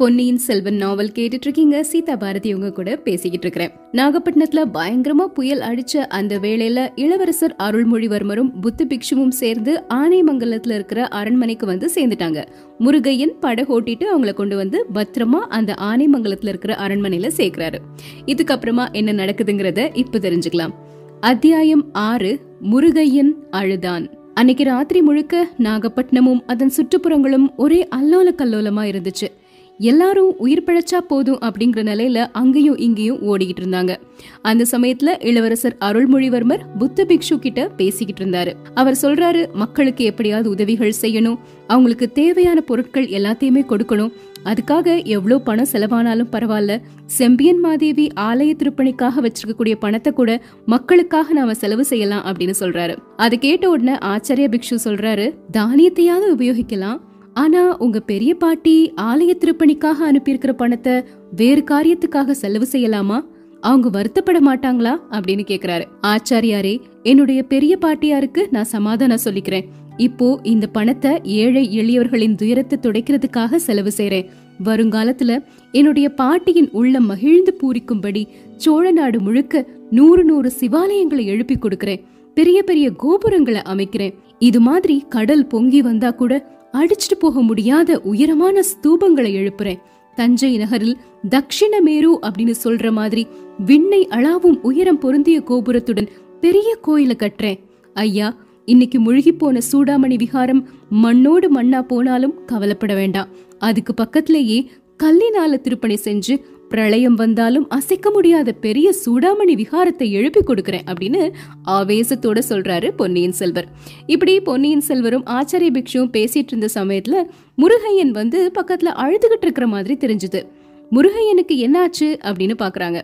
[0.00, 5.96] பொன்னியின் செல்வன் நாவல் கேட்டுட்டு இருக்கீங்க சீதா பாரதி உங்க கூட பேசிக்கிட்டு இருக்கிறேன் நாகப்பட்டினத்துல பயங்கரமா புயல் அடிச்ச
[5.96, 12.44] அந்த வேளையில இளவரசர் அருள்மொழிவர்மரும் புத்த பிக்ஷுவும் சேர்ந்து ஆனைமங்கலத்துல இருக்கிற அரண்மனைக்கு வந்து சேர்ந்துட்டாங்க.
[12.78, 17.78] முருகையன் படகோட்டிட்டு அவங்கள கொண்டு வந்து பத்திரமா அந்த ஆனைமங்கலத்துல இருக்கிற அரண்மனையில சேர்க்கிறாரு.
[18.26, 20.74] இதுக்கப்புறமா என்ன நடக்குதுங்கிறத இப்ப தெரிஞ்சுக்கலாம்.
[21.20, 22.40] அத்தியாயம் ஆறு
[22.72, 24.10] முருகையன் அழுதான்.
[24.34, 29.39] அன்னைக்கு ராத்திரி முழுக்க நாகப்பட்டினமும் அதன் சுற்றுப்புறங்களும் ஒரே அல்லோல கல்லோலமா இருந்துச்சு.
[29.80, 33.96] எல்லாரும் உயிர் பிழைச்சா போதும் அப்படிங்கிற நிலையில அங்கேயும் இங்கேயும் ஓடிக்கிட்டு இருந்தாங்க.
[34.42, 38.52] அந்த சமயத்துல இளவரசர் அருள்மொழிவர்மர் புத்த பிக்ஷு கிட்ட பேசிக்கிட்டு இருந்தாரு.
[38.74, 41.38] அவர் சொல்றாரு மக்களுக்கு எப்படியாவது உதவிகள் செய்யணும்.
[41.66, 44.12] அவங்களுக்கு தேவையான பொருட்கள் எல்லாத்தையுமே கொடுக்கணும்.
[44.44, 46.80] அதுக்காக எவ்வளவு பணம் செலவானாலும் பரவாயில்ல.
[47.06, 52.96] செம்பியன் மாதேவி ஆலய திருப்பணிக்காக வச்சிருக்கக்கூடிய பணத்தை கூட மக்களுக்காக நாம செலவு செய்யலாம் அப்படின்னு சொல்றாரு.
[53.16, 57.00] அதை கேட்ட உடனே ஆச்சாரிய பிக்ஷு சொல்றாரு தானியத்தையாவது உபயோகிக்கலாம்.
[57.40, 60.94] ஆனா உங்க பெரிய பாட்டி ஆலய திருப்பணிக்காக அனுப்பியிருக்கிற பணத்தை
[61.36, 63.18] வேறு காரியத்துக்காக செலவு செய்யலாமா?
[63.60, 64.92] அவங்க வருத்தப்பட மாட்டாங்களா?
[65.10, 65.84] அப்படின்னு கேக்குறாரு.
[66.06, 69.66] ஆச்சாரியாரே என்னுடைய பெரிய பாட்டியாருக்கு நான் சமாதானம் சொல்லிக்கிறேன்.
[69.96, 74.28] இப்போ இந்த பணத்தை ஏழை எளியவர்களின் துயரத்தை துடைக்கிறதுக்காக செலவு செய்றேன்.
[74.64, 75.32] வருங்காலத்துல
[75.72, 78.22] என்னுடைய பாட்டியின் உள்ள மகிழ்ந்து பூரிக்கும்படி
[78.56, 82.02] சோழ நாடு முழுக்க நூறு நூறு சிவாலயங்களை எழுப்பி கொடுக்கறேன்.
[82.36, 84.16] பெரிய பெரிய கோபுரங்களை அமைக்கிறேன்.
[84.48, 86.32] இது மாதிரி கடல் பொங்கி வந்தா கூட
[86.72, 89.80] அடிச்சிட்டு போக முடியாத உயரமான ஸ்தூபங்களை எழுப்புறேன்.
[90.14, 90.96] தஞ்சை நகரில்
[91.30, 93.26] தக்ஷிண மேரு அப்படின்னு சொல்ற மாதிரி
[93.66, 96.08] விண்ணை அளாவும் உயரம் பொருந்திய கோபுரத்துடன்
[96.40, 97.58] பெரிய கோயில கட்டுறேன்.
[97.94, 103.28] ஐயா இன்னைக்கு முழுகி போன சூடாமணி விகாரம் மண்ணோடு மண்ணா போனாலும் கவலைப்பட வேண்டாம்.
[103.58, 104.70] அதுக்கு பக்கத்திலேயே
[105.02, 106.40] கல்லினால திருப்பணி செஞ்சு
[106.70, 111.22] பிரளயம் வந்தாலும் அசைக்க முடியாத பெரிய சூடாமணி விகாரத்தை எழுப்பி கொடுக்கறேன் அப்படின்னு
[111.66, 113.68] ஆவேசத்தோட சொல்றாரு பொன்னியின் செல்வர்.
[114.06, 117.16] இப்படி பொன்னியின் செல்வரும் ஆச்சாரிய பிக்ஷுவும் பேசிட்டு இருந்த சமயத்துல
[117.58, 120.42] முருகையன் வந்து பக்கத்துல அழுதுகிட்டு இருக்கிற மாதிரி தெரிஞ்சுது.
[120.90, 123.00] முருகையனுக்கு என்னாச்சு அப்படின்னு பாக்குறாங்க.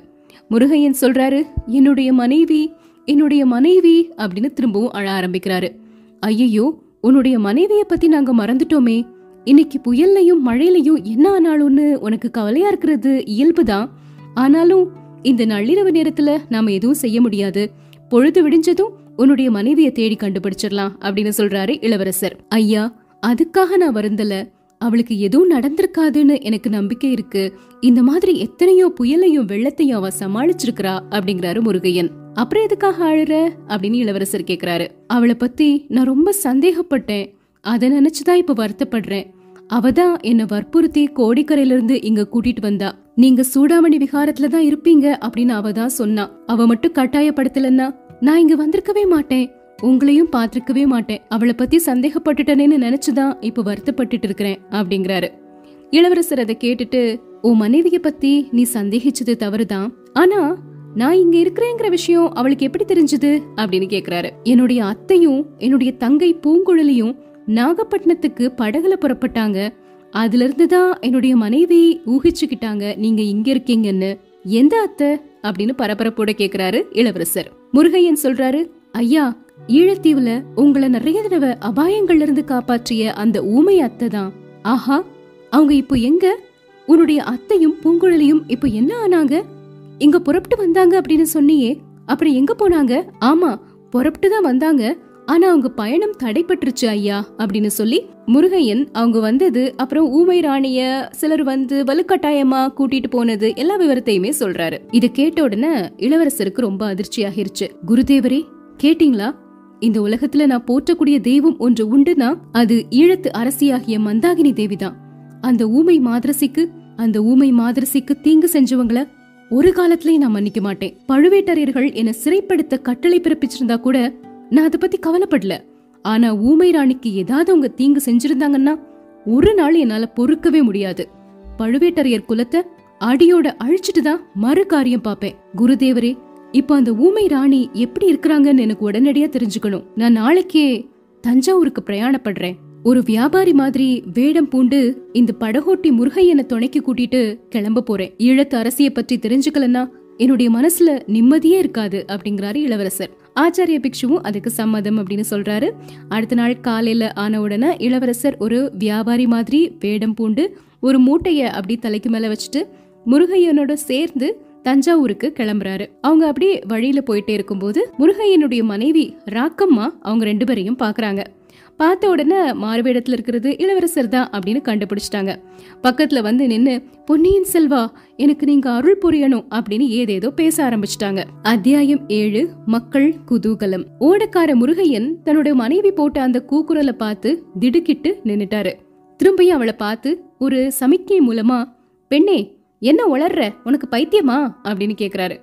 [0.50, 2.72] முருகையன் சொல்றாரு என்னுடைய மனைவி
[3.04, 5.68] என்னுடைய மனைவி அப்படின்னு திரும்பவும் அழ ஆரம்பிக்கிறாரு.
[6.20, 6.66] ஐயையோ
[7.00, 8.96] உன்னுடைய மனைவிய பத்தி நாங்க மறந்துட்டோமே.
[9.46, 13.22] இன்னைக்கு புயல்லையும் மழையிலையும் என்ன ஆனாலும்னு உனக்கு கவலையா இருக்கிறது?
[13.26, 13.88] இயல்புதான்.
[14.34, 14.92] ஆனாலும்
[15.22, 17.70] இந்த நள்ளிரவு நேரத்துல நாம எதுவும் செய்ய முடியாது.
[18.08, 22.36] பொழுது விடிஞ்சதும் உன்னுடைய மனைவியை தேடி கண்டுபிடிச்சிடலாம் அப்படின்னு சொல்றாரு இளவரசர்.
[22.48, 24.48] ஐயா அதுக்காக நான் வருந்தல.
[24.78, 27.52] அவளுக்கு எதுவும் நடந்திருக்காதுன்னு எனக்கு நம்பிக்கை இருக்கு.
[27.80, 32.10] இந்த மாதிரி எத்தனையோ புயலையும் வெள்ளத்தையும் அவ சமாளிச்சிருக்கிறா அப்படிங்கிறாரு முருகையன்.
[32.34, 33.48] அப்புறம் எதுக்காக அழுற?
[33.68, 34.88] அப்படின்னு இளவரசர் கேக்குறாரு.
[35.06, 37.34] அவளை பத்தி நான் ரொம்ப சந்தேகப்பட்டேன்.
[37.60, 39.34] அதை நினைச்சுதான் இப்ப வருத்தப்படுறேன்.
[39.74, 42.98] அவதான் என்ன வற்புறுத்தி கோடிக்கரையில இருந்து இங்க கூட்டிட்டு வந்தா.
[43.14, 46.30] நீங்க சூடாமணி விகாரத்துல தான் இருப்பீங்க அப்படின்னு அவ தான் சொன்னா.
[46.46, 49.50] அவ மட்டும் கட்டாயப்படுத்தலன்னா நான் இங்க வந்திருக்கவே மாட்டேன்.
[49.82, 51.20] உங்களையும் பாத்திருக்கவே மாட்டேன்.
[51.28, 55.28] அவளை பத்தி சந்தேகப்பட்டுட்டனேன்னு நினைச்சுதான் இப்ப வருத்தப்பட்டுட்டு இருக்கிறேன் அப்படிங்கிறாரு.
[55.90, 59.92] இளவரசர் அதை கேட்டுட்டு உன் மனைவிய பத்தி நீ சந்தேகிச்சது தவறுதான்.
[60.12, 60.56] ஆனா
[60.94, 63.40] நான் இங்க இருக்கிறேங்கிற விஷயம் அவளுக்கு எப்படி தெரிஞ்சது?
[63.56, 64.30] அப்படின்னு கேக்குறாரு.
[64.42, 67.16] என்னுடைய அத்தையும் என்னுடைய தங்கை பூங்குழலியும்
[67.48, 69.72] நாகப்பட்டினத்துக்கு படகுல புறப்பட்டாங்க.
[70.10, 74.18] அதுல இருந்து தான் என்னுடைய மனைவி ஊகிச்சுக்கிட்டாங்க நீங்க இங்க இருக்கீங்கன்னு.
[74.44, 75.20] எந்த அத்தை?
[75.42, 77.52] அப்படின்னு பரபரப்போட கேக்குறாரு இளவரசர்.
[77.72, 79.36] முருகையன் சொல்றாரு ஐயா
[79.68, 84.32] ஈழத்தீவுல உங்களை நிறைய தடவை அபாயங்கள்ல இருந்து காப்பாற்றிய அந்த ஊமை அத்தை தான்
[84.62, 85.04] ஆஹா
[85.50, 86.36] அவங்க இப்போ எங்க?
[86.88, 89.42] உன்னுடைய அத்தையும் பூங்குழலியும் இப்போ என்ன ஆனாங்க?
[89.98, 93.04] இங்க புறப்பட்டு வந்தாங்க அப்படின்னு சொன்னியே அப்புறம் எங்க போனாங்க?
[93.20, 93.58] ஆமா
[93.90, 94.96] புறப்பட்டு தான் வந்தாங்க.
[95.26, 101.84] ஆனா அவங்க பயணம் தடைப்பட்டுருச்சு ஐயா அப்படின்னு சொல்லி முருகையன் அவங்க வந்தது அப்புறம் ஊமை ராணிய சிலர் வந்து
[101.84, 104.78] வலுக்கட்டாயமா கூட்டிட்டு போனது எல்லா விவரத்தையுமே சொல்றாரு.
[104.90, 108.44] இத கேட்ட உடனே இளவரசருக்கு ரொம்ப அதிர்ச்சி ஆகிருச்சு குருதேவரே
[108.82, 109.34] கேட்டீங்களா?
[109.80, 114.96] இந்த உலகத்துல நான் போற்றக்கூடிய தெய்வம் ஒன்று உண்டுனா அது ஈழத்து அரசியாகிய மந்தாகினி தேவிதான்.
[115.40, 116.66] அந்த ஊமை மாதரசிக்கு
[116.96, 119.08] அந்த ஊமை மாதரசிக்கு தீங்கு செஞ்சவங்கள
[119.50, 120.96] ஒரு காலத்திலயும் நான் மன்னிக்க மாட்டேன்.
[121.08, 124.12] பழுவேட்டரையர்கள் என்ன சிறைப்படுத்த கட்டளை பிறப்பிச்சிருந்தா கூட
[124.50, 125.54] நான் அதை பத்தி கவலைப்படல.
[126.02, 128.74] ஆனா ஊமை ராணிக்கு ஏதாவது அவங்க தீங்கு செஞ்சிருந்தாங்கன்னா
[129.26, 131.08] ஒரு நாள் என்னால பொறுக்கவே முடியாது.
[131.58, 132.60] பழுவேட்டரையர் குலத்தை
[133.00, 135.34] அடியோட அழிச்சிட்டு தான் மறு காரியம் பாப்பேன்.
[135.56, 136.12] குருதேவரே
[136.52, 139.84] இப்போ அந்த ஊமை ராணி எப்படி இருக்கிறாங்கன்னு எனக்கு உடனடியா தெரிஞ்சுக்கணும்.
[139.94, 140.88] நான் நாளைக்கே
[141.20, 142.56] தஞ்சாவூருக்கு பிரயாணப்படுறேன்.
[142.82, 148.12] ஒரு வியாபாரி மாதிரி வேடம் பூண்டு இந்த படகோட்டி முருகையனை துணைக்கு கூட்டிட்டு கிளம்ப போறேன்.
[148.18, 149.82] ஈழத்து அரசிய பற்றி தெரிஞ்சுக்கலன்னா
[150.16, 153.10] என்னுடைய மனசுல நிம்மதியே இருக்காது அப்படிங்கிறாரு இளவரசர்.
[153.40, 155.70] ஆச்சாரிய பிக்ஷுவும் அதுக்கு சம்மதம் அப்படின்னு சொல்றாரு.
[156.08, 162.10] அடுத்த நாள் காலையில ஆன உடனே இளவரசர் ஒரு வியாபாரி மாதிரி வேடம் பூண்டு ஒரு மூட்டைய அப்படி தலைக்கு
[162.10, 162.66] மேல வச்சுட்டு
[163.06, 165.90] முருகையனோட சேர்ந்து தஞ்சாவூருக்கு கிளம்புறாரு.
[166.00, 171.24] அவங்க அப்படியே வழியில போயிட்டே இருக்கும்போது முருகையனுடைய மனைவி ராக்கம்மா அவங்க ரெண்டு பேரையும் பாக்குறாங்க.
[171.76, 175.36] பார்த்த உடனே மாறுவேடத்தில் இருக்கிறது இளவரசர் தான் அப்படின்னு கண்டுபிடிச்சிட்டாங்க.
[175.82, 177.86] பக்கத்துல வந்து நின்று பொன்னியின் செல்வா
[178.16, 181.24] எனக்கு நீங்க அருள் புரியணும் அப்படின்னு ஏதேதோ பேச ஆரம்பிச்சிட்டாங்க.
[181.42, 183.84] அத்தியாயம் ஏழு மக்கள் குதூகலம்.
[184.00, 188.72] ஓடக்கார முருகையன் தன்னோட மனைவி போட்ட அந்த கூக்குரலை பார்த்து திடுக்கிட்டு நின்னுட்டாரு.
[189.20, 191.64] திரும்பியும் அவளை பார்த்து ஒரு சமிக்கை மூலமா
[192.08, 193.54] பெண்ணே என்ன உளர்ற?
[193.64, 194.54] உனக்கு பைத்தியமா?
[194.64, 195.36] அப்படின்னு கேக்குறாரு.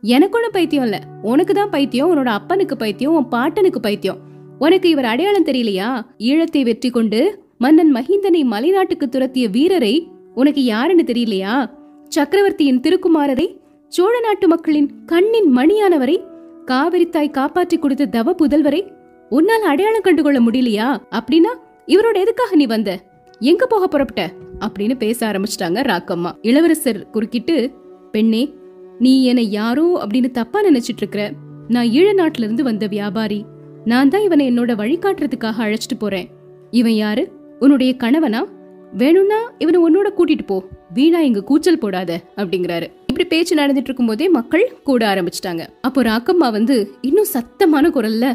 [0.00, 0.98] எனக்கு ஒன்றும் பைத்தியம் இல்லை.
[1.22, 4.34] உனக்கு தான் பைத்தியம் உன்னோட அப்பனுக்கு பைத்தியம் உன் பாட்டனுக்கு பைத்தியம்.
[4.58, 6.06] உனக்கு இவர் அடையாளம் தெரியலையா?
[6.18, 11.70] ஈழத்தை வெற்றி கொண்டு மன்னன் மஹிந்தனை மலைநாட்டுக்கு துரத்திய வீரரை உனக்கு யாருன்னு தெரியலையா?
[12.08, 13.58] சக்கரவர்த்தியின் திருக்குமாரரை
[13.88, 16.24] சோழ நாட்டு மக்களின் கண்ணின் மணியானவரை
[16.66, 18.92] காவிரித்தாய் காப்பாற்றி கொடுத்த தவ புதல்வரை
[19.28, 21.02] உன்னால் அடையாளம் கண்டுகொள்ள முடியலையா?
[21.10, 21.52] அப்படின்னா
[21.86, 23.02] இவரோட எதுக்காக நீ வந்த?
[23.38, 24.32] எங்க போக புறப்பட்ட?
[24.60, 26.32] அப்படின்னு பேச ஆரம்பிச்சிட்டாங்க ராக்கம்மா.
[26.42, 27.70] இளவரசர் குறுக்கிட்டு
[28.12, 28.54] பெண்ணே
[28.98, 31.32] நீ என்னை யாரோ அப்படின்னு தப்பா நினைச்சிட்டு இருக்கிற?
[31.68, 33.44] நான் ஈழ நாட்டிலிருந்து வந்த வியாபாரி.
[33.90, 36.28] நான் தான் இவனை என்னோட வழிகாட்டுறதுக்காக அழைச்சிட்டு போறேன்.
[36.70, 37.32] இவன் யாரு?
[37.58, 38.46] உன்னுடைய கணவனா?
[38.92, 40.56] வேணும்னா இவனை உன்னோட கூட்டிட்டு போ.
[40.94, 42.86] வீணா இங்க கூச்சல் போடாத அப்படிங்கிறாரு.
[43.06, 45.66] இப்படி பேச்சு நடந்துட்டு இருக்கும் போதே மக்கள் கூட ஆரம்பிச்சிட்டாங்க.
[45.80, 48.32] அப்போ ராக்கம்மா வந்து இன்னும் சத்தமான குரல்ல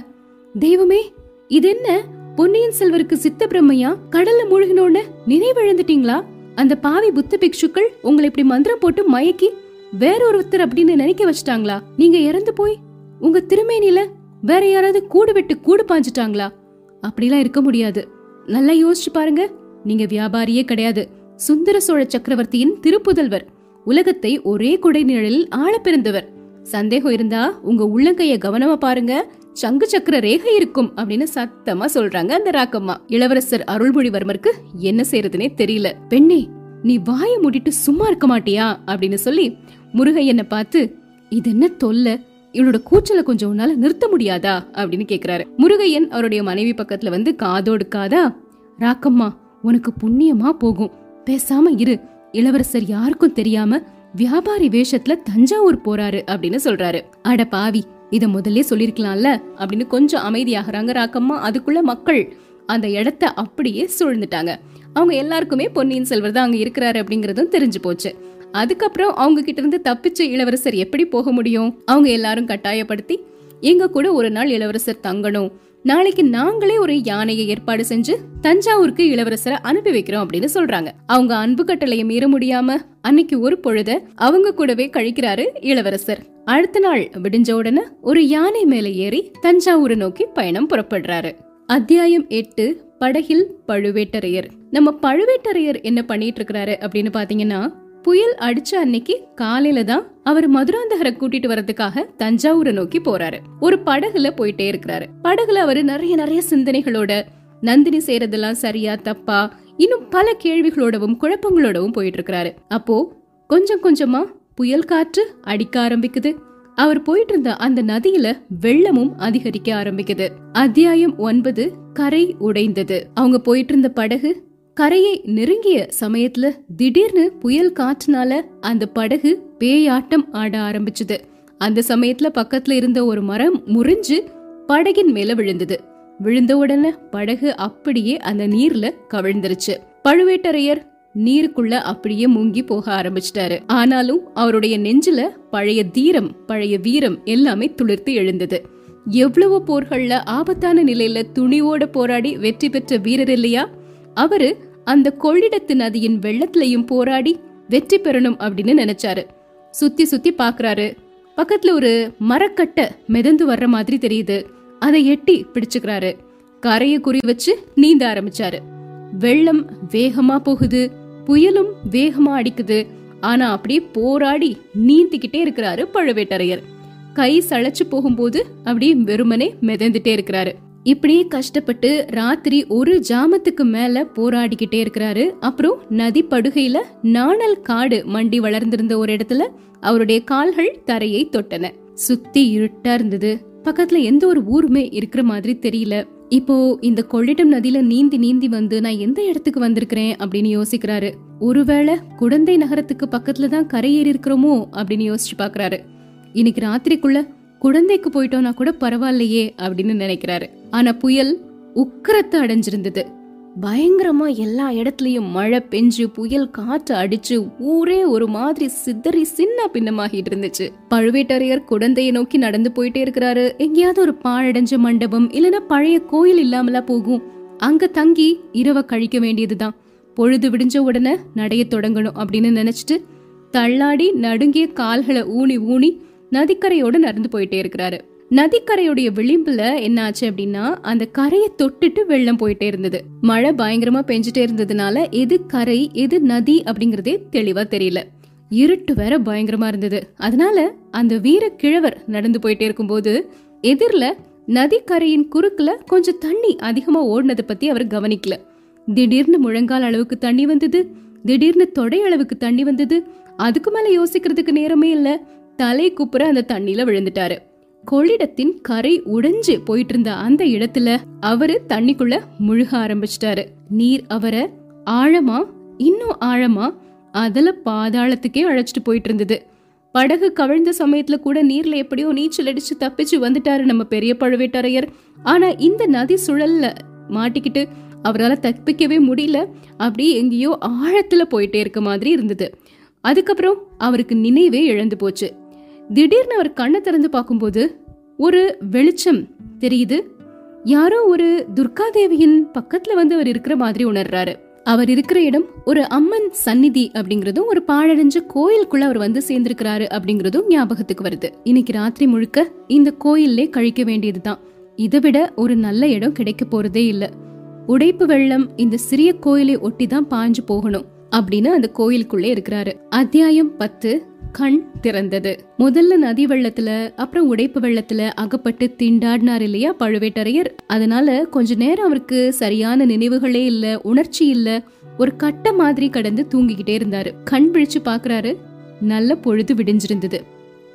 [0.59, 1.01] தெய்வமே
[1.47, 2.05] இது என்ன
[2.35, 3.91] பொன்னியின் செல்வருக்கு சித்த பிரம்மையா?
[4.11, 6.21] கடல்ல மூழ்கினோன்னு நினைவிழந்துட்டீங்களா?
[6.55, 9.49] அந்த பாவி புத்த பிக்ஷுக்கள் உங்களை இப்படி மந்திரம் போட்டு மயக்கி
[9.99, 11.79] வேற ஒருத்தர் அப்படின்னு நினைக்க வச்சிட்டாங்களா?
[11.97, 12.77] நீங்க இறந்து போய்
[13.19, 14.01] உங்க திருமேனில
[14.41, 16.49] வேற யாராவது கூடு விட்டு கூடு பாஞ்சிட்டாங்களா?
[17.01, 18.07] அப்படிலாம் இருக்க முடியாது.
[18.45, 19.49] நல்லா யோசிச்சு பாருங்க.
[19.83, 21.09] நீங்க வியாபாரியே கிடையாது.
[21.35, 23.45] சுந்தர சோழ சக்கரவர்த்தியின் திருப்புதல்வர்.
[23.85, 26.29] உலகத்தை ஒரே குடை நிழலில் ஆள பிறந்தவர்.
[26.63, 29.31] சந்தேகம் இருந்தா உங்க உள்ளங்கைய கவனமா பாருங்க.
[29.53, 32.97] சங்கு சக்கர ரேகை இருக்கும் அப்படின்னு சத்தமா சொல்றாங்க அந்த ராக்கம்மா.
[33.07, 35.91] இளவரசர் அருள்மொழிவர்மருக்கு என்ன செய்யறதுனே தெரியல.
[36.09, 36.49] பெண்ணே
[36.83, 38.77] நீ வாய மூடிட்டு சும்மா இருக்க மாட்டியா?
[38.85, 39.57] அப்படின்னு சொல்லி
[39.93, 40.95] முருகையனை பார்த்து
[41.29, 42.19] இது என்ன தொல்லை?
[42.53, 44.63] இவளோட கூச்சலை கொஞ்சம் உன்னால நிறுத்த முடியாதா?
[44.73, 45.45] அப்படின்னு கேக்குறாரு.
[45.57, 48.35] முருகையன் அவருடைய மனைவி பக்கத்துல வந்து காதோடு காதா
[48.79, 50.91] ராக்கம்மா உனக்கு புண்ணியமா போகும்.
[51.25, 51.99] பேசாம இரு.
[52.31, 53.81] இளவரசர் யாருக்கும் தெரியாம
[54.15, 57.01] வியாபாரி வேஷத்துல தஞ்சாவூர் போறாரு அப்படின்னு சொல்றாரு.
[57.21, 59.41] அட பாவி இத முதல்ல சொல்லிருக்கலாம்ல?
[59.57, 61.49] அப்படின்னு கொஞ்சம் அமைதியாகிறாங்க ராக்கம்மா.
[61.49, 64.55] அதுக்குள்ள மக்கள் அந்த இடத்த அப்படியே சூழ்ந்துட்டாங்க.
[64.93, 68.15] அவங்க எல்லாருக்குமே பொன்னியின் செல்வர் தான் அங்க இருக்கிறாரு அப்படிங்கறதும் தெரிஞ்சு போச்சு.
[68.51, 71.81] அதுக்கப்புறம் அவங்க கிட்ட இருந்து தப்பிச்ச இளவரசர் எப்படி போக முடியும்?
[71.85, 73.19] அவங்க எல்லாரும் கட்டாயப்படுத்தி
[73.61, 75.51] எங்க கூட ஒரு நாள் இளவரசர் தங்கணும்.
[75.83, 80.87] நாளைக்கு நாங்களே ஒரு யானையை ஏற்பாடு செஞ்சு தஞ்சாவூருக்கு இளவரசரை அனுப்பி வைக்கிறோம் அப்படின்னு சொல்றாங்க.
[81.05, 86.23] அவங்க அன்பு கட்டளையை மீற முடியாம அன்னைக்கு ஒரு பொழுத அவங்க கூடவே கழிக்கிறாரு இளவரசர்.
[86.45, 91.31] அடுத்த நாள் விடிஞ்ச உடனே ஒரு யானை மேல ஏறி தஞ்சாவூரை நோக்கி பயணம் புறப்படுறாரு.
[91.67, 94.47] அத்தியாயம் எட்டு படகில் பழுவேட்டரையர்.
[94.71, 101.47] நம்ம பழுவேட்டரையர் என்ன பண்ணிட்டு இருக்கிறாரு அப்படின்னு பாத்தீங்கன்னா புயல் அடிச்ச அன்னைக்கு காலையில தான் அவர் மதுராந்தகரை கூட்டிட்டு
[101.47, 103.39] வரதுக்காக தஞ்சாவூரை நோக்கி போறாரு.
[103.59, 105.05] ஒரு படகுல போயிட்டே இருக்கிறாரு.
[105.23, 107.21] படகுல அவரு நிறைய நிறைய சிந்தனைகளோட
[107.61, 112.53] நந்தினி செய்யறதெல்லாம் சரியா தப்பா இன்னும் பல கேள்விகளோடவும் குழப்பங்களோடவும் போயிட்டு இருக்கிறாரு.
[112.67, 113.13] அப்போ
[113.47, 114.25] கொஞ்சம் கொஞ்சமா
[114.55, 116.35] புயல் காற்று அடிக்க ஆரம்பிக்குது.
[116.75, 120.29] அவர் போயிட்டு இருந்த அந்த நதியில வெள்ளமும் அதிகரிக்க ஆரம்பிக்குது.
[120.51, 123.07] அத்தியாயம் ஒன்பது கரை உடைந்தது.
[123.13, 131.19] அவங்க போயிட்டு இருந்த படகு கரையை நெருங்கிய சமயத்துல திடீர்னு புயல் காற்றுனால அந்த படகு பேயாட்டம் ஆட ஆரம்பிச்சது.
[131.57, 134.23] அந்த சமயத்துல பக்கத்துல இருந்த ஒரு மரம் முறிஞ்சு
[134.67, 135.79] படகின் மேல விழுந்தது.
[136.19, 139.77] விழுந்த உடனே படகு அப்படியே அந்த நீர்ல கவிழ்ந்துருச்சு.
[140.03, 140.81] பழுவேட்டரையர்
[141.15, 143.59] நீருக்குள்ள அப்படியே முங்கி போக ஆரம்பிச்சிட்டாரு.
[143.67, 148.67] ஆனாலும் அவருடைய நெஞ்சில பழைய தீரம் பழைய வீரம் எல்லாமே துளிர்த்து எழுந்தது.
[149.05, 153.69] எவ்வளவு போர்கள்ல ஆபத்தான நிலையில துணிவோட போராடி வெற்றி பெற்ற வீரர் இல்லையா?
[154.13, 157.39] அவரு அந்த கொள்ளிடத்து நதியின் வெள்ளத்திலையும் போராடி
[157.69, 159.25] வெற்றி பெறணும் அப்படின்னு நினைச்சாரு.
[159.71, 160.95] சுத்தி சுத்தி பாக்குறாரு.
[161.37, 164.45] பக்கத்துல ஒரு மரக்கட்டை மிதந்து வர்ற மாதிரி தெரியுது.
[164.79, 166.15] அதை எட்டி பிடிச்சுக்கிறாரு.
[166.59, 168.59] கரையை குறி வச்சு நீந்த ஆரம்பிச்சாரு.
[169.19, 170.91] வெள்ளம் வேகமா போகுது.
[171.25, 172.87] புயலும் வேகமா அடிக்குது.
[173.19, 176.61] ஆனா அப்படியே போராடி நீந்திக்கிட்டே இருக்கிறாரு பழுவேட்டரையர்.
[177.13, 180.51] கை சளைச்சு போகும்போது அப்படியே வெறுமனே மிதந்துட்டே இருக்கிறாரு.
[180.83, 185.29] இப்படியே கஷ்டப்பட்டு ராத்திரி ஒரு ஜாமத்துக்கு மேல போராடிக்கிட்டே இருக்கிறாரு.
[185.39, 189.47] அப்புறம் நதி படுகையில நாணல் காடு மண்டி வளர்ந்திருந்த ஒரு இடத்துல
[189.79, 191.69] அவருடைய கால்கள் தரையை தொட்டன.
[191.93, 193.45] சுத்தி இருட்டா இருந்தது.
[193.63, 196.03] பக்கத்துல எந்த ஒரு ஊருமே இருக்கிற மாதிரி தெரியல.
[196.29, 201.13] இப்போ இந்த கொள்ளிடம் நதியில நீந்தி நீந்தி வந்து நான் எந்த இடத்துக்கு வந்திருக்கிறேன் அப்படின்னு யோசிக்கிறாரு.
[201.39, 205.79] ஒருவேளை குடந்தை நகரத்துக்கு பக்கத்துல தான் கரையேறி இருக்கிறோமோ அப்படின்னு யோசிச்சு பாக்குறாரு.
[206.33, 207.27] இன்னைக்கு ராத்திரிக்குள்ள
[207.61, 210.45] குழந்தைக்கு போயிட்டோம்னா கூட பரவாயில்லையே அப்படின்னு நினைக்கிறாரு.
[210.69, 211.39] ஆனா புயல்
[211.75, 213.01] உக்கரத்தை அடைஞ்சிருந்தது.
[213.61, 220.69] பயங்கரமா எல்லா இடத்துலயும் மழை பெஞ்சு புயல் காற்று அடிச்சு ஊரே ஒரு மாதிரி சிதறி சின்ன பின்னமாகிட்டு இருந்துச்சு.
[220.89, 223.57] பழுவேட்டரையர் குழந்தையை நோக்கி நடந்து போயிட்டே இருக்கிறாரு.
[223.57, 227.23] எங்கேயாவது ஒரு பாழடைஞ்ச மண்டபம் இல்லனா பழைய கோயில் இல்லாமலா போகும்.
[227.57, 229.75] அங்க தங்கி இரவ கழிக்க வேண்டியதுதான்.
[230.15, 233.03] பொழுது விடிஞ்ச உடனே நடைய தொடங்கணும் அப்படின்னு நினைச்சிட்டு
[233.51, 235.89] தள்ளாடி நடுங்கிய கால்களை ஊனி ஊனி
[236.31, 237.99] நதிக்கரையோட நடந்து போயிட்டே இருக்கிறாரு.
[238.29, 243.03] நதிக்கரையுடைய விளிம்புல என்ன ஆச்சு அப்படின்னா அந்த கரையை தொட்டுட்டு வெள்ளம் போயிட்டே இருந்தது.
[243.21, 248.01] மழை பயங்கரமா பெஞ்சிட்டே இருந்ததுனால எது கரை எது நதி அப்படிங்கறதே தெளிவா தெரியல.
[248.49, 250.09] இருட்டு வேற பயங்கரமா இருந்தது.
[250.17, 253.29] அதனால அந்த வீர கிழவர் நடந்து போயிட்டே இருக்கும்போது
[253.61, 254.11] எதிர்ல
[254.47, 258.35] நதிக்கரையின் குறுக்குல கொஞ்சம் தண்ணி அதிகமா ஓடினதை பத்தி அவர் கவனிக்கல.
[258.93, 260.79] திடீர்னு முழங்கால் அளவுக்கு தண்ணி வந்தது
[261.25, 263.03] திடீர்னு தொடை அளவுக்கு தண்ணி வந்தது
[263.37, 265.19] அதுக்கு மேல யோசிக்கிறதுக்கு நேரமே இல்ல.
[265.61, 267.37] தலை குப்புற அந்த தண்ணியில விழுந்துட்டாரு.
[267.91, 272.15] கொள்ளிடத்தின் கரை உடைஞ்சு போயிட்டு இருந்த அந்த இடத்துல அவரு தண்ணிக்குள்ள
[272.47, 273.43] முழுக ஆரம்பிச்சிட்டாரு.
[273.69, 274.43] நீர் அவரை
[274.89, 275.37] ஆழமா
[275.77, 276.67] இன்னும் ஆழமா
[277.11, 279.37] அதுல பாதாளத்துக்கே அழைச்சிட்டு போயிட்டு இருந்தது
[279.91, 284.87] படகு கவிழ்ந்த சமயத்துல கூட நீர்ல எப்படியோ நீச்சல் அடிச்சு தப்பிச்சு வந்துட்டாரு நம்ம பெரிய பழுவேட்டரையர்.
[285.23, 286.65] ஆனா இந்த நதி சுழல்ல
[287.09, 287.63] மாட்டிக்கிட்டு
[288.01, 289.45] அவரால் தப்பிக்கவே முடியல.
[289.77, 292.47] அப்படி எங்கேயோ ஆழத்துல போயிட்டே இருக்க மாதிரி இருந்தது.
[293.03, 295.27] அதுக்கப்புறம் அவருக்கு நினைவே இழந்து போச்சு.
[295.93, 297.79] திடீர்னு அவர் கண்ணை திறந்து பார்க்கும்போது
[298.17, 299.27] ஒரு வெளிச்சம்
[299.59, 300.01] தெரியுது.
[300.63, 304.35] யாரோ ஒரு துர்காதேவியின் பக்கத்துல வந்து அவர் இருக்கிற மாதிரி உணர்றாரு.
[304.63, 311.03] அவர் இருக்கிற இடம் ஒரு அம்மன் சந்நிதி அப்படிங்கறதும் ஒரு பாழடைஞ்ச கோயிலுக்குள்ள அவர் வந்து சேர்ந்திருக்கிறாரு அப்படிங்கறதும் ஞாபகத்துக்கு
[311.03, 311.29] வருது.
[311.43, 314.39] இன்னைக்கு ராத்திரி முழுக்க இந்த கோயில்லே கழிக்க வேண்டியதுதான்.
[314.75, 317.09] இதை விட ஒரு நல்ல இடம் கிடைக்க போறதே இல்ல.
[317.67, 322.73] உடைப்பு வெள்ளம் இந்த சிறிய கோயிலை ஒட்டி தான் பாஞ்சு போகணும் அப்படின்னு அந்த கோயிலுக்குள்ளே இருக்கிறாரு.
[322.89, 325.37] அத்தியாயம் பத்து கண் திறந்தது.
[325.59, 330.45] முதல்ல நதி வெள்ளத்துல அப்புறம் உடைப்பு வெள்ளத்துல அகப்பட்டு திண்டாடினார் இல்லையா பழுவேட்டரையர்?
[330.67, 334.63] அதனால கொஞ்ச நேரம் அவருக்கு சரியான நினைவுகளே இல்ல உணர்ச்சி இல்ல
[334.97, 337.13] ஒரு கட்ட மாதிரி கடந்து தூங்கிக்கிட்டே இருந்தாரு.
[337.23, 338.37] கண் விழிச்சு பாக்குறாரு.
[338.81, 340.21] நல்ல பொழுது விடிஞ்சிருந்தது.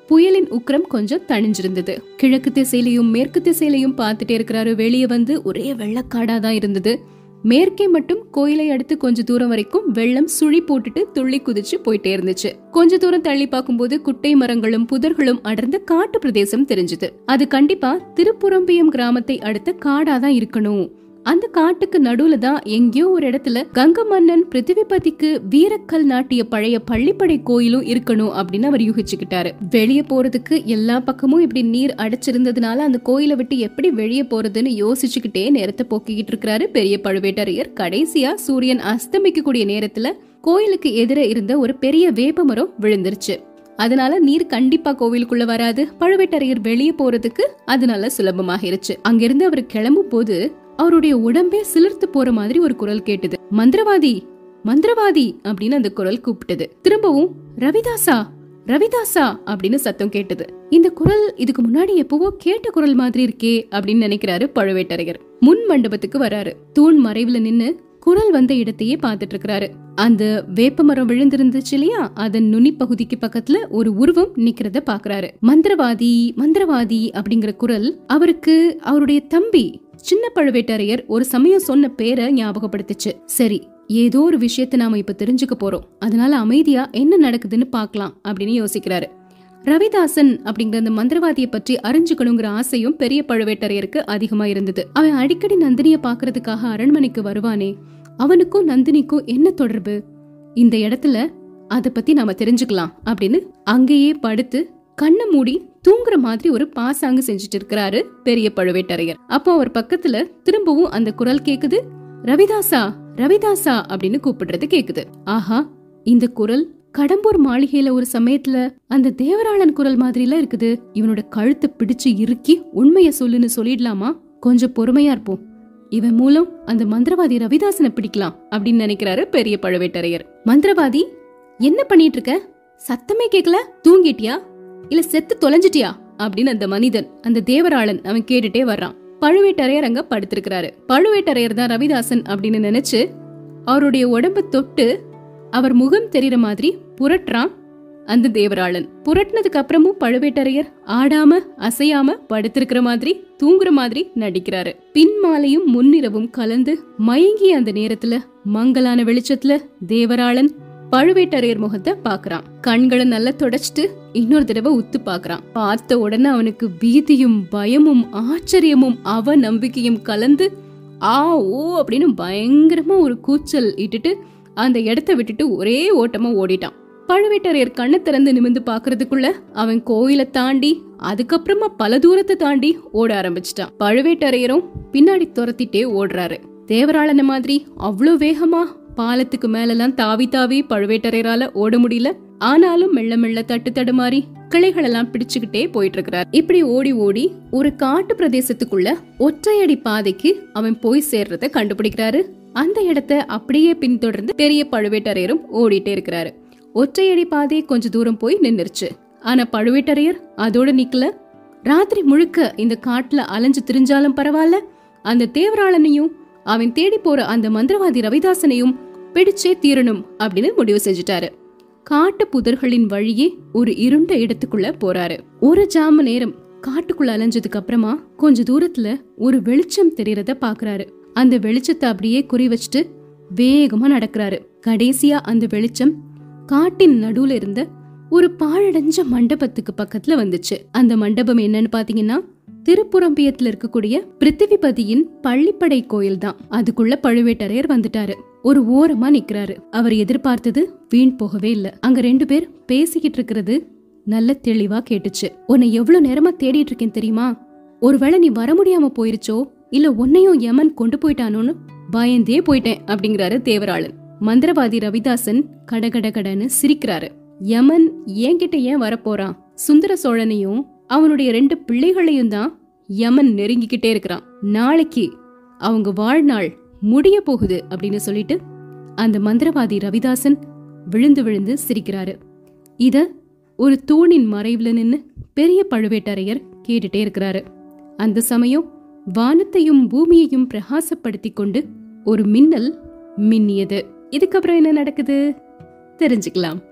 [0.07, 1.99] புயலின் உக்கிரம் கொஞ்சம் தணிஞ்சிருந்தது.
[2.17, 4.75] கிழக்கு திசையிலையும் மேற்கு திசையிலையும் பார்த்துட்டே இருக்கிறாரு.
[4.75, 7.15] வெளியே வந்து ஒரே வெள்ளக்காடா தான் இருந்தது.
[7.51, 12.51] மேற்கே மட்டும் கோயிலை அடுத்து கொஞ்ச தூரம் வரைக்கும் வெள்ளம் சுழி போட்டுட்டு துள்ளி குதிச்சு போயிட்டே இருந்துச்சு.
[12.71, 17.09] கொஞ்ச தூரம் தள்ளி பார்க்கும்போது குட்டை மரங்களும் புதர்களும் அடர்ந்த காட்டு பிரதேசம் தெரிஞ்சது.
[17.27, 20.91] அது கண்டிப்பா திருப்புறம்பியம் கிராமத்தை அடுத்த காடாதான் இருக்கணும்.
[21.31, 27.83] அந்த காட்டுக்கு நடுவுல தான் எங்கேயோ ஒரு இடத்துல கங்க மன்னன் பிருத்திவிபதிக்கு வீரக்கல் நாட்டிய பழைய பள்ளிப்படை கோயிலும்
[27.83, 29.51] இருக்கணும் அப்படின்னு அவர் யூகிச்சுக்கிட்டாரு.
[29.71, 35.87] வெளியே போறதுக்கு எல்லா பக்கமும் இப்படி நீர் அடைச்சிருந்ததுனால அந்த கோயிலை விட்டு எப்படி வெளியே போறதுன்னு யோசிச்சுக்கிட்டே நேரத்தை
[35.91, 37.73] போக்கிக்கிட்டு இருக்கிறாரு பெரிய பழுவேட்டரையர்.
[37.81, 43.37] கடைசியா சூரியன் அஸ்தமிக்க கூடிய நேரத்துல கோயிலுக்கு எதிரே இருந்த ஒரு பெரிய வேப்ப மரம் விழுந்துருச்சு.
[43.77, 45.89] அதனால நீர் கண்டிப்பா கோவிலுக்குள்ள வராது.
[46.01, 48.95] பழுவேட்டரையர் வெளியே போறதுக்கு அதனால சுலபமாகிருச்சு.
[49.03, 50.37] அங்கிருந்து அவர் கிளம்பும் போது
[50.77, 53.37] அவருடைய உடம்பே சிலிர்த்து போற மாதிரி ஒரு குரல் கேட்டது.
[53.53, 54.23] மந்திரவாதி
[54.65, 56.67] மந்திரவாதி அப்படின்னு அந்த குரல் கூப்பிட்டது.
[56.83, 57.29] திரும்பவும்
[57.59, 58.23] ரவிதாசா
[58.67, 60.45] ரவிதாசா அப்படின்னு சத்தம் கேட்டது.
[60.71, 65.21] இந்த குரல் இதுக்கு முன்னாடி எப்பவோ கேட்ட குரல் மாதிரி இருக்கே அப்படின்னு நினைக்கிறாரு பழுவேட்டரையர்.
[65.41, 66.53] முன் மண்டபத்துக்கு வராரு.
[66.73, 69.69] தூண் மறைவுல நின்னு குரல் வந்த இடத்தையே பார்த்துட்டு இருக்கிறாரு.
[69.95, 72.11] அந்த வேப்ப மரம் விழுந்திருந்துச்சு இல்லையா?
[72.15, 79.81] அதன் நுனி பகுதிக்கு பக்கத்துல ஒரு உருவம் நிக்கிறத பாக்குறாரு மந்திரவாதி மந்திரவாதி அப்படிங்கிற குரல் அவருக்கு அவருடைய தம்பி
[80.09, 83.11] சின்ன பழுவேட்டரையர் ஒரு சமயம் சொன்ன பேரை ஞாபகப்படுத்துச்சு.
[83.25, 85.87] சரி ஏதோ ஒரு விஷயத்த நாம இப்ப தெரிஞ்சுக்க போறோம்.
[85.99, 89.07] அதனால அமைதியா என்ன நடக்குதுன்னு பாக்கலாம் அப்படின்னு யோசிக்கிறாரு.
[89.65, 94.87] ரவிதாசன் அப்படிங்கிற அந்த மந்திரவாதியை பற்றி அறிஞ்சுக்கணுங்கிற ஆசையும் பெரிய பழுவேட்டரையருக்கு அதிகமா இருந்தது.
[94.93, 97.75] அவன் அடிக்கடி நந்தினிய பாக்குறதுக்காக அரண்மனைக்கு வருவானே
[98.17, 100.03] அவனுக்கும் நந்தினிக்கும் என்ன தொடர்பு?
[100.55, 101.27] இந்த இடத்துல
[101.69, 104.61] அத பத்தி நாம தெரிஞ்சுக்கலாம் அப்படின்னு அங்கேயே படுத்து
[104.95, 105.55] கண்ணை மூடி
[105.87, 109.15] தூங்குற மாதிரி ஒரு பாசாங்கு செஞ்சுட்டு இருக்கிறாரு பெரிய பழுவேட்டரையர்.
[109.27, 111.79] அப்போ அவர் பக்கத்துல திரும்பவும் அந்த குரல் கேக்குது
[112.25, 112.81] ரவிதாசா
[113.17, 115.05] ரவிதாசா அப்படின்னு கூப்பிடுறது கேக்குது.
[115.25, 115.71] ஆஹா
[116.05, 120.71] இந்த குரல் கடம்பூர் மாளிகையில ஒரு சமயத்துல அந்த தேவராளன் குரல் மாதிரிலாம் இருக்குது.
[120.95, 124.19] இவனோட கழுத்தை பிடிச்சு இறுக்கி உண்மைய சொல்லுன்னு சொல்லிடலாமா?
[124.41, 125.39] கொஞ்சம் பொறுமையா இருப்போம்.
[125.89, 130.25] இவன் மூலம் அந்த மந்திரவாதி ரவிதாசனை பிடிக்கலாம் அப்படின்னு நினைக்கிறாரு பெரிய பழுவேட்டரையர்.
[130.45, 131.03] மந்திரவாதி
[131.59, 132.49] என்ன பண்ணிட்டு இருக்க?
[132.89, 133.57] சத்தமே கேக்கல?
[133.89, 134.35] தூங்கிட்டியா?
[134.89, 135.91] இல்ல செத்து தொலைஞ்சிட்டியா?
[136.19, 138.95] அப்படின்னு அந்த மனிதன் அந்த தேவராளன் அவன் கேட்டுட்டே வர்றான்.
[139.21, 140.71] பழுவேட்டரையர் அங்க படுத்திருக்கிறாரு.
[140.89, 143.09] பழுவேட்டரையர் தான் ரவிதாசன் அப்படின்னு நினைச்சு
[143.65, 145.01] அவருடைய உடம்ப தொட்டு
[145.51, 147.51] அவர் முகம் தெரியற மாதிரி புரட்டுறான்
[148.07, 148.89] அந்த தேவராளன்.
[149.05, 154.75] புரட்டினதுக்கு அப்புறமும் பழுவேட்டரையர் ஆடாம அசையாம படுத்திருக்கிற மாதிரி தூங்குற மாதிரி நடிக்கிறாரு.
[154.93, 160.49] பின்மாலையும் முன்னிரவும் கலந்து மயங்கிய அந்த நேரத்துல மங்கலான வெளிச்சத்துல தேவராளன்
[160.91, 168.07] பழுவேட்டரையர் முகத்தை பாக்குறான் கண்களை நல்லா தொடச்சிட்டு இன்னொரு தடவை உத்து பாக்குறான் பார்த்த உடனே அவனுக்கு பீதியும் பயமும்
[168.15, 170.47] ஆச்சரியமும் அவ நம்பிக்கையும் கலந்து
[171.03, 174.13] ஆ ஓ அப்படின்னு பயங்கரமா ஒரு கூச்சல் இட்டுட்டு
[174.55, 176.77] அந்த இடத்த விட்டுட்டு ஒரே ஓட்டமா ஓடிட்டான்.
[177.09, 183.73] பழுவேட்டரையர் கண்ணை திறந்து நிமிந்து பாக்குறதுக்குள்ள அவன் கோயிலை தாண்டி அதுக்கப்புறமா பல தூரத்தை தாண்டி ஓட ஆரம்பிச்சிட்டான்.
[183.79, 186.39] பழுவேட்டரையரும் பின்னாடி துரத்திட்டே ஓடுறாரு.
[186.67, 188.63] தேவராளன மாதிரி அவ்வளோ வேகமா
[188.97, 192.11] பாலத்துக்கு மேலெல்லாம் தாவி தாவி பழுவேட்டரையரால ஓட முடியல.
[192.39, 198.15] ஆனாலும் மெல்ல மெல்ல தட்டு தடுமாறி கிளைகள் எல்லாம் பிடிச்சுக்கிட்டே போயிட்டு இருக்கிறார் இப்படி ஓடி ஓடி ஒரு காட்டு
[198.15, 198.89] பிரதேசத்துக்குள்ள
[199.19, 202.21] ஒற்றையடி பாதைக்கு அவன் போய் சேர்றத கண்டுபிடிக்கிறாரு.
[202.53, 206.31] அந்த இடத்த அப்படியே பின்தொடர்ந்து பெரிய பழுவேட்டரையரும் ஓடிட்டே இருக்கிறாரு.
[206.75, 208.89] ஒற்றையடி பாதை கொஞ்ச தூரம் போய் நின்னுருச்சு
[209.23, 211.11] ஆனா பழுவேட்டரையர் அதோட நிக்கல.
[211.63, 214.59] ராத்திரி முழுக்க இந்த காட்டுல அலைஞ்சு திரிஞ்சாலும் பரவாயில்ல.
[215.03, 216.11] அந்த தேவராளனையும்
[216.45, 218.75] அவன் தேடி போற அந்த மந்திரவாதி ரவிதாசனையும்
[219.17, 221.29] பிடிச்சே தீரணும் அப்படின்னு முடிவு செஞ்சுட்டாரு.
[221.83, 225.19] காட்டு புதர்களின் வழியே ஒரு இருண்ட இடத்துக்குள்ள போறாரு.
[225.41, 230.89] ஒரு ஜாம நேரம் காட்டுக்குள்ள அலைஞ்சதுக்கு அப்புறமா கொஞ்ச தூரத்துல ஒரு வெளிச்சம் தெரியறத பாக்குறாரு.
[231.13, 232.87] அந்த வெளிச்சத்தை அப்படியே குறி வச்சுட்டு
[233.37, 234.39] வேகமா நடக்கிறாரு.
[234.67, 235.95] கடைசியா அந்த வெளிச்சம்
[236.47, 237.67] காட்டின் நடுவுல இருந்த
[238.11, 240.57] ஒரு பாழடைஞ்ச மண்டபத்துக்கு பக்கத்துல வந்துச்சு.
[240.73, 242.17] அந்த மண்டபம் என்னன்னு பாத்தீங்கன்னா
[242.69, 248.15] திருப்புறம்பியத்துல இருக்கக்கூடிய பிருத்திவிபதியின் பள்ளிப்படை கோயில் தான் அதுக்குள்ள பழுவேட்டரையர் வந்துட்டாரு.
[248.47, 249.57] ஒரு ஓரமா நிக்கிறாரு.
[249.71, 251.77] அவர் எதிர்பார்த்தது வீண் போகவே இல்ல.
[251.81, 253.67] அங்க ரெண்டு பேர் பேசிக்கிட்டு இருக்கிறது
[254.05, 255.29] நல்ல தெளிவா கேட்டுச்சு.
[255.47, 257.49] உன்னை எவ்வளவு நேரமா தேடிட்டு இருக்கேன் தெரியுமா?
[257.81, 259.43] ஒருவேளை நீ வர முடியாம போயிருச்சோ?
[259.71, 261.55] இல்ல உன்னையும் யமன் கொண்டு போயிட்டானோன்னு
[261.91, 263.95] பயந்தே போயிட்டேன் அப்படிங்கிறாரு தேவராளன்.
[264.21, 267.09] மந்திரவாதி ரவிதாசன் கடகட கடன்னு சிரிக்கிறாரு.
[267.41, 269.37] யமன் என்கிட்ட ஏன் வரப்போறான்?
[269.55, 274.23] சுந்தர சோழனையும் அவனுடைய ரெண்டு பிள்ளைகளையும் தான் யமன் நெருங்கிக்கிட்டே இருக்கிறான்.
[274.41, 275.13] நாளைக்கு
[275.59, 278.41] அவங்க வாழ்நாள் முடிய போகுது அப்படின்னு சொல்லிட்டு
[278.95, 280.37] அந்த மந்திரவாதி ரவிதாசன்
[280.91, 282.17] விழுந்து விழுந்து சிரிக்கிறாரு.
[282.77, 283.11] இத
[283.57, 285.05] ஒரு தூணின் மறைவுல நின்னு
[285.35, 287.45] பெரிய பழுவேட்டரையர் கேட்டுட்டே இருக்கிறாரு.
[287.97, 288.71] அந்த சமயம்
[289.13, 291.67] வானத்தையும் பூமியையும் பிரகாசப்படுத்தி கொண்டு
[292.05, 292.79] ஒரு மின்னல்
[293.17, 293.83] மின்னியது.
[294.11, 295.35] இதுக்கப்புறம் என்ன நடக்குது?
[295.99, 296.66] தெரிஞ்சுக்கலாம்.